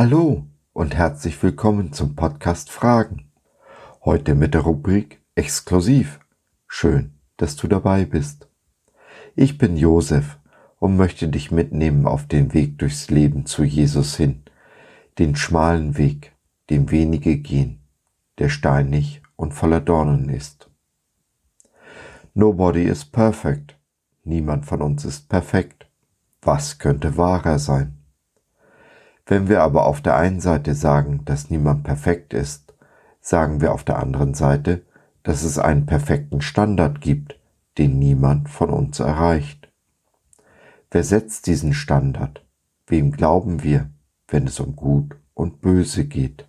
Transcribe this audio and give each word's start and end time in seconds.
Hallo 0.00 0.46
und 0.74 0.94
herzlich 0.94 1.42
willkommen 1.42 1.92
zum 1.92 2.14
Podcast 2.14 2.70
Fragen. 2.70 3.32
Heute 4.04 4.36
mit 4.36 4.54
der 4.54 4.60
Rubrik 4.60 5.20
Exklusiv. 5.34 6.20
Schön, 6.68 7.18
dass 7.36 7.56
du 7.56 7.66
dabei 7.66 8.04
bist. 8.04 8.48
Ich 9.34 9.58
bin 9.58 9.76
Josef 9.76 10.38
und 10.78 10.96
möchte 10.96 11.26
dich 11.26 11.50
mitnehmen 11.50 12.06
auf 12.06 12.28
den 12.28 12.54
Weg 12.54 12.78
durchs 12.78 13.10
Leben 13.10 13.44
zu 13.44 13.64
Jesus 13.64 14.16
hin, 14.16 14.44
den 15.18 15.34
schmalen 15.34 15.98
Weg, 15.98 16.32
den 16.70 16.92
wenige 16.92 17.36
gehen, 17.36 17.82
der 18.38 18.50
steinig 18.50 19.20
und 19.34 19.52
voller 19.52 19.80
Dornen 19.80 20.28
ist. 20.28 20.70
Nobody 22.34 22.84
is 22.84 23.04
perfect. 23.04 23.76
Niemand 24.22 24.64
von 24.64 24.80
uns 24.80 25.04
ist 25.04 25.28
perfekt. 25.28 25.90
Was 26.40 26.78
könnte 26.78 27.16
wahrer 27.16 27.58
sein? 27.58 27.97
Wenn 29.28 29.46
wir 29.50 29.62
aber 29.62 29.84
auf 29.84 30.00
der 30.00 30.16
einen 30.16 30.40
Seite 30.40 30.74
sagen, 30.74 31.20
dass 31.26 31.50
niemand 31.50 31.84
perfekt 31.84 32.32
ist, 32.32 32.72
sagen 33.20 33.60
wir 33.60 33.74
auf 33.74 33.84
der 33.84 33.98
anderen 33.98 34.32
Seite, 34.32 34.86
dass 35.22 35.42
es 35.42 35.58
einen 35.58 35.84
perfekten 35.84 36.40
Standard 36.40 37.02
gibt, 37.02 37.38
den 37.76 37.98
niemand 37.98 38.48
von 38.48 38.70
uns 38.70 39.00
erreicht. 39.00 39.70
Wer 40.90 41.04
setzt 41.04 41.46
diesen 41.46 41.74
Standard? 41.74 42.42
Wem 42.86 43.12
glauben 43.12 43.62
wir, 43.62 43.90
wenn 44.28 44.46
es 44.46 44.60
um 44.60 44.74
Gut 44.74 45.14
und 45.34 45.60
Böse 45.60 46.06
geht? 46.06 46.47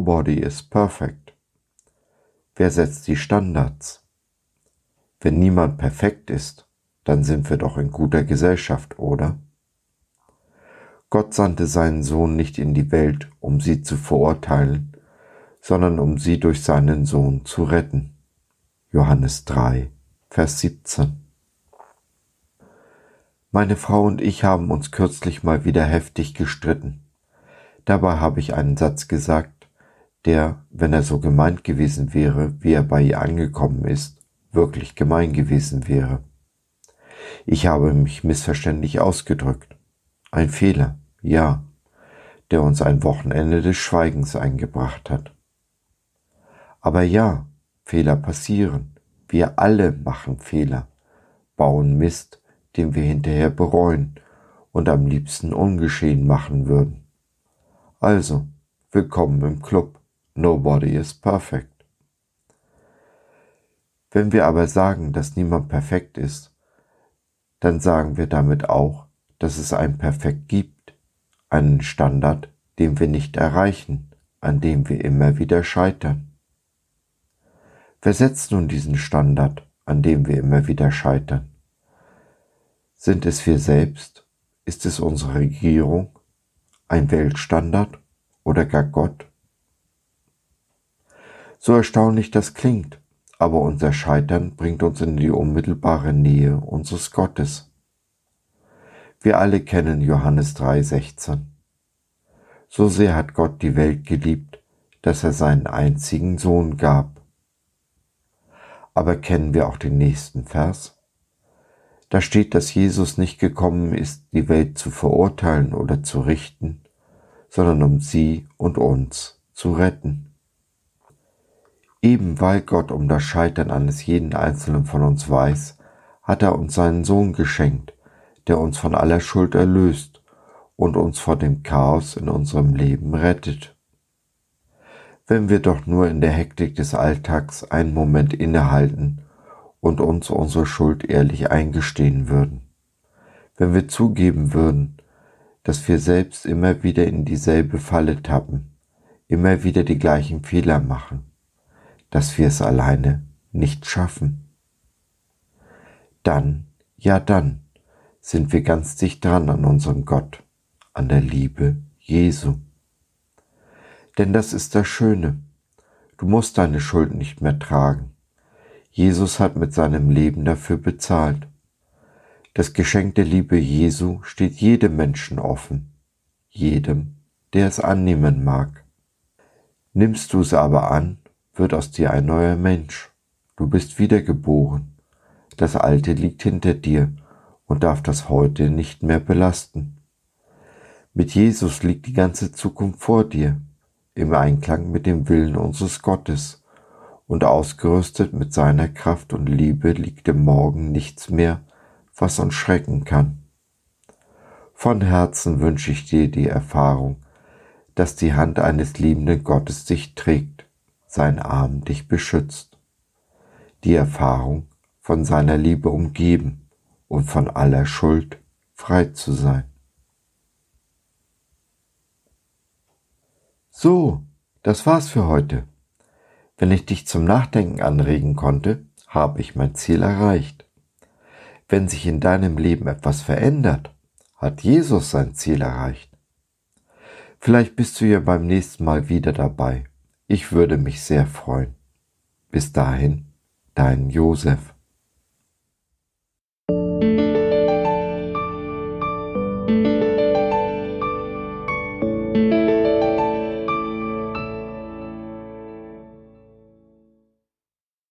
Nobody 0.00 0.38
is 0.38 0.62
perfect. 0.62 1.34
Wer 2.56 2.70
setzt 2.70 3.06
die 3.06 3.16
Standards? 3.16 4.02
Wenn 5.20 5.38
niemand 5.38 5.76
perfekt 5.76 6.30
ist, 6.30 6.66
dann 7.04 7.22
sind 7.22 7.50
wir 7.50 7.58
doch 7.58 7.76
in 7.76 7.90
guter 7.90 8.24
Gesellschaft, 8.24 8.98
oder? 8.98 9.38
Gott 11.10 11.34
sandte 11.34 11.66
seinen 11.66 12.02
Sohn 12.02 12.34
nicht 12.34 12.56
in 12.56 12.72
die 12.72 12.90
Welt, 12.90 13.30
um 13.40 13.60
sie 13.60 13.82
zu 13.82 13.98
verurteilen, 13.98 14.96
sondern 15.60 15.98
um 15.98 16.16
sie 16.16 16.40
durch 16.40 16.62
seinen 16.62 17.04
Sohn 17.04 17.44
zu 17.44 17.64
retten. 17.64 18.16
Johannes 18.90 19.44
3, 19.44 19.90
Vers 20.30 20.60
17. 20.60 21.26
Meine 23.50 23.76
Frau 23.76 24.04
und 24.04 24.22
ich 24.22 24.44
haben 24.44 24.70
uns 24.70 24.92
kürzlich 24.92 25.42
mal 25.42 25.66
wieder 25.66 25.84
heftig 25.84 26.32
gestritten. 26.32 27.04
Dabei 27.84 28.16
habe 28.16 28.40
ich 28.40 28.54
einen 28.54 28.78
Satz 28.78 29.06
gesagt, 29.06 29.59
der, 30.24 30.64
wenn 30.70 30.92
er 30.92 31.02
so 31.02 31.18
gemeint 31.18 31.64
gewesen 31.64 32.14
wäre, 32.14 32.54
wie 32.60 32.72
er 32.72 32.82
bei 32.82 33.02
ihr 33.02 33.20
angekommen 33.20 33.84
ist, 33.84 34.18
wirklich 34.52 34.94
gemein 34.94 35.32
gewesen 35.32 35.88
wäre. 35.88 36.22
Ich 37.46 37.66
habe 37.66 37.92
mich 37.92 38.24
missverständlich 38.24 39.00
ausgedrückt. 39.00 39.76
Ein 40.30 40.48
Fehler, 40.48 40.98
ja, 41.22 41.64
der 42.50 42.62
uns 42.62 42.82
ein 42.82 43.02
Wochenende 43.02 43.62
des 43.62 43.76
Schweigens 43.76 44.36
eingebracht 44.36 45.10
hat. 45.10 45.32
Aber 46.80 47.02
ja, 47.02 47.46
Fehler 47.84 48.16
passieren. 48.16 48.96
Wir 49.28 49.58
alle 49.58 49.92
machen 49.92 50.38
Fehler, 50.38 50.88
bauen 51.56 51.98
Mist, 51.98 52.42
den 52.76 52.94
wir 52.94 53.02
hinterher 53.02 53.50
bereuen 53.50 54.16
und 54.72 54.88
am 54.88 55.06
liebsten 55.06 55.52
ungeschehen 55.52 56.26
machen 56.26 56.66
würden. 56.66 57.04
Also, 58.00 58.46
willkommen 58.90 59.42
im 59.42 59.62
Club. 59.62 59.99
Nobody 60.34 60.94
is 60.96 61.12
perfect. 61.12 61.84
Wenn 64.10 64.32
wir 64.32 64.46
aber 64.46 64.66
sagen, 64.66 65.12
dass 65.12 65.36
niemand 65.36 65.68
perfekt 65.68 66.18
ist, 66.18 66.52
dann 67.60 67.80
sagen 67.80 68.16
wir 68.16 68.26
damit 68.26 68.68
auch, 68.68 69.06
dass 69.38 69.58
es 69.58 69.72
ein 69.72 69.98
Perfekt 69.98 70.48
gibt, 70.48 70.94
einen 71.48 71.82
Standard, 71.82 72.48
den 72.78 72.98
wir 72.98 73.08
nicht 73.08 73.36
erreichen, 73.36 74.10
an 74.40 74.60
dem 74.60 74.88
wir 74.88 75.04
immer 75.04 75.38
wieder 75.38 75.62
scheitern. 75.62 76.32
Wer 78.02 78.14
setzt 78.14 78.52
nun 78.52 78.68
diesen 78.68 78.96
Standard, 78.96 79.66
an 79.84 80.02
dem 80.02 80.26
wir 80.26 80.38
immer 80.38 80.66
wieder 80.66 80.90
scheitern? 80.90 81.50
Sind 82.96 83.26
es 83.26 83.44
wir 83.46 83.58
selbst? 83.58 84.26
Ist 84.64 84.86
es 84.86 85.00
unsere 85.00 85.34
Regierung? 85.34 86.18
Ein 86.88 87.10
Weltstandard 87.10 87.98
oder 88.42 88.64
gar 88.64 88.84
Gott? 88.84 89.29
So 91.62 91.74
erstaunlich 91.74 92.30
das 92.30 92.54
klingt, 92.54 93.02
aber 93.38 93.60
unser 93.60 93.92
Scheitern 93.92 94.56
bringt 94.56 94.82
uns 94.82 95.02
in 95.02 95.18
die 95.18 95.28
unmittelbare 95.28 96.14
Nähe 96.14 96.56
unseres 96.56 97.10
Gottes. 97.10 97.70
Wir 99.20 99.38
alle 99.38 99.60
kennen 99.60 100.00
Johannes 100.00 100.54
3:16. 100.54 101.52
So 102.66 102.88
sehr 102.88 103.14
hat 103.14 103.34
Gott 103.34 103.60
die 103.60 103.76
Welt 103.76 104.06
geliebt, 104.06 104.62
dass 105.02 105.22
er 105.22 105.34
seinen 105.34 105.66
einzigen 105.66 106.38
Sohn 106.38 106.78
gab. 106.78 107.20
Aber 108.94 109.16
kennen 109.16 109.52
wir 109.52 109.68
auch 109.68 109.76
den 109.76 109.98
nächsten 109.98 110.46
Vers? 110.46 110.98
Da 112.08 112.22
steht, 112.22 112.54
dass 112.54 112.72
Jesus 112.72 113.18
nicht 113.18 113.38
gekommen 113.38 113.92
ist, 113.92 114.24
die 114.32 114.48
Welt 114.48 114.78
zu 114.78 114.90
verurteilen 114.90 115.74
oder 115.74 116.02
zu 116.02 116.22
richten, 116.22 116.80
sondern 117.50 117.82
um 117.82 118.00
sie 118.00 118.48
und 118.56 118.78
uns 118.78 119.42
zu 119.52 119.72
retten. 119.74 120.29
Eben 122.02 122.40
weil 122.40 122.62
Gott 122.62 122.90
um 122.92 123.08
das 123.08 123.22
Scheitern 123.22 123.70
eines 123.70 124.06
jeden 124.06 124.34
Einzelnen 124.34 124.86
von 124.86 125.02
uns 125.02 125.28
weiß, 125.28 125.76
hat 126.22 126.42
er 126.42 126.58
uns 126.58 126.74
seinen 126.74 127.04
Sohn 127.04 127.34
geschenkt, 127.34 127.92
der 128.46 128.58
uns 128.58 128.78
von 128.78 128.94
aller 128.94 129.20
Schuld 129.20 129.54
erlöst 129.54 130.22
und 130.76 130.96
uns 130.96 131.18
vor 131.18 131.36
dem 131.36 131.62
Chaos 131.62 132.16
in 132.16 132.30
unserem 132.30 132.74
Leben 132.74 133.14
rettet. 133.14 133.76
Wenn 135.26 135.50
wir 135.50 135.60
doch 135.60 135.86
nur 135.86 136.08
in 136.08 136.22
der 136.22 136.30
Hektik 136.30 136.74
des 136.74 136.94
Alltags 136.94 137.64
einen 137.64 137.92
Moment 137.92 138.32
innehalten 138.32 139.20
und 139.80 140.00
uns 140.00 140.30
unsere 140.30 140.64
Schuld 140.64 141.04
ehrlich 141.04 141.50
eingestehen 141.50 142.28
würden. 142.28 142.62
Wenn 143.56 143.74
wir 143.74 143.88
zugeben 143.88 144.54
würden, 144.54 144.96
dass 145.64 145.86
wir 145.86 145.98
selbst 145.98 146.46
immer 146.46 146.82
wieder 146.82 147.06
in 147.06 147.26
dieselbe 147.26 147.78
Falle 147.78 148.22
tappen, 148.22 148.74
immer 149.28 149.62
wieder 149.64 149.84
die 149.84 149.98
gleichen 149.98 150.42
Fehler 150.42 150.80
machen 150.80 151.29
dass 152.10 152.38
wir 152.38 152.48
es 152.48 152.60
alleine 152.60 153.24
nicht 153.52 153.86
schaffen. 153.86 154.48
Dann, 156.22 156.66
ja 156.96 157.18
dann, 157.18 157.60
sind 158.20 158.52
wir 158.52 158.62
ganz 158.62 158.96
dicht 158.96 159.24
dran 159.24 159.48
an 159.48 159.64
unserem 159.64 160.04
Gott, 160.04 160.42
an 160.92 161.08
der 161.08 161.20
Liebe 161.20 161.76
Jesu. 161.98 162.58
Denn 164.18 164.32
das 164.32 164.52
ist 164.52 164.74
das 164.74 164.86
Schöne. 164.86 165.40
Du 166.18 166.26
musst 166.26 166.58
deine 166.58 166.80
Schuld 166.80 167.14
nicht 167.14 167.40
mehr 167.40 167.58
tragen. 167.58 168.14
Jesus 168.90 169.40
hat 169.40 169.56
mit 169.56 169.72
seinem 169.72 170.10
Leben 170.10 170.44
dafür 170.44 170.76
bezahlt. 170.76 171.48
Das 172.52 172.72
Geschenk 172.72 173.14
der 173.14 173.24
Liebe 173.24 173.56
Jesu 173.56 174.20
steht 174.22 174.54
jedem 174.56 174.96
Menschen 174.96 175.38
offen, 175.38 175.94
jedem, 176.50 177.16
der 177.54 177.68
es 177.68 177.78
annehmen 177.80 178.44
mag. 178.44 178.84
Nimmst 179.92 180.32
du 180.32 180.40
es 180.40 180.52
aber 180.52 180.90
an, 180.90 181.19
wird 181.60 181.74
aus 181.74 181.90
dir 181.90 182.10
ein 182.10 182.26
neuer 182.26 182.56
Mensch. 182.56 183.10
Du 183.56 183.68
bist 183.68 183.98
wiedergeboren. 183.98 184.96
Das 185.58 185.76
Alte 185.76 186.14
liegt 186.14 186.42
hinter 186.42 186.72
dir 186.74 187.12
und 187.66 187.84
darf 187.84 188.02
das 188.02 188.30
Heute 188.30 188.70
nicht 188.70 189.02
mehr 189.02 189.20
belasten. 189.20 189.98
Mit 191.12 191.32
Jesus 191.32 191.82
liegt 191.82 192.06
die 192.06 192.14
ganze 192.14 192.50
Zukunft 192.50 193.00
vor 193.00 193.24
dir, 193.24 193.60
im 194.14 194.34
Einklang 194.34 194.90
mit 194.90 195.04
dem 195.06 195.28
Willen 195.28 195.54
unseres 195.54 196.02
Gottes, 196.02 196.64
und 197.26 197.44
ausgerüstet 197.44 198.32
mit 198.32 198.52
seiner 198.52 198.88
Kraft 198.88 199.32
und 199.32 199.46
Liebe 199.46 199.92
liegt 199.92 200.26
im 200.28 200.42
Morgen 200.42 200.90
nichts 200.90 201.30
mehr, 201.30 201.60
was 202.16 202.38
uns 202.38 202.54
schrecken 202.54 203.04
kann. 203.04 203.44
Von 204.72 205.02
Herzen 205.02 205.60
wünsche 205.60 205.92
ich 205.92 206.06
dir 206.06 206.28
die 206.28 206.48
Erfahrung, 206.48 207.16
dass 207.94 208.16
die 208.16 208.32
Hand 208.32 208.58
eines 208.58 208.98
liebenden 208.98 209.44
Gottes 209.44 209.84
dich 209.84 210.14
trägt 210.14 210.69
sein 211.10 211.40
Arm 211.40 211.84
dich 211.84 212.06
beschützt. 212.06 212.78
Die 213.82 213.94
Erfahrung, 213.94 214.68
von 215.00 215.24
seiner 215.24 215.56
Liebe 215.56 215.88
umgeben 215.88 216.68
und 217.08 217.24
von 217.24 217.50
aller 217.50 217.84
Schuld 217.84 218.38
frei 218.74 219.06
zu 219.06 219.32
sein. 219.32 219.64
So, 223.70 224.22
das 224.62 224.86
war's 224.86 225.08
für 225.08 225.26
heute. 225.26 225.64
Wenn 226.56 226.70
ich 226.70 226.86
dich 226.86 227.08
zum 227.08 227.24
Nachdenken 227.24 227.82
anregen 227.82 228.36
konnte, 228.36 228.86
habe 229.08 229.40
ich 229.40 229.56
mein 229.56 229.74
Ziel 229.74 230.02
erreicht. 230.02 230.64
Wenn 231.68 231.88
sich 231.88 232.06
in 232.06 232.20
deinem 232.20 232.56
Leben 232.56 232.86
etwas 232.86 233.20
verändert, 233.20 233.92
hat 234.36 234.60
Jesus 234.60 235.10
sein 235.10 235.34
Ziel 235.34 235.62
erreicht. 235.62 236.16
Vielleicht 237.40 237.74
bist 237.74 238.00
du 238.00 238.04
ja 238.04 238.20
beim 238.20 238.46
nächsten 238.46 238.84
Mal 238.84 239.08
wieder 239.08 239.32
dabei. 239.32 239.89
Ich 240.32 240.52
würde 240.52 240.78
mich 240.78 241.02
sehr 241.02 241.26
freuen. 241.26 241.74
Bis 242.52 242.72
dahin, 242.72 243.32
dein 243.74 244.10
Josef. 244.10 244.76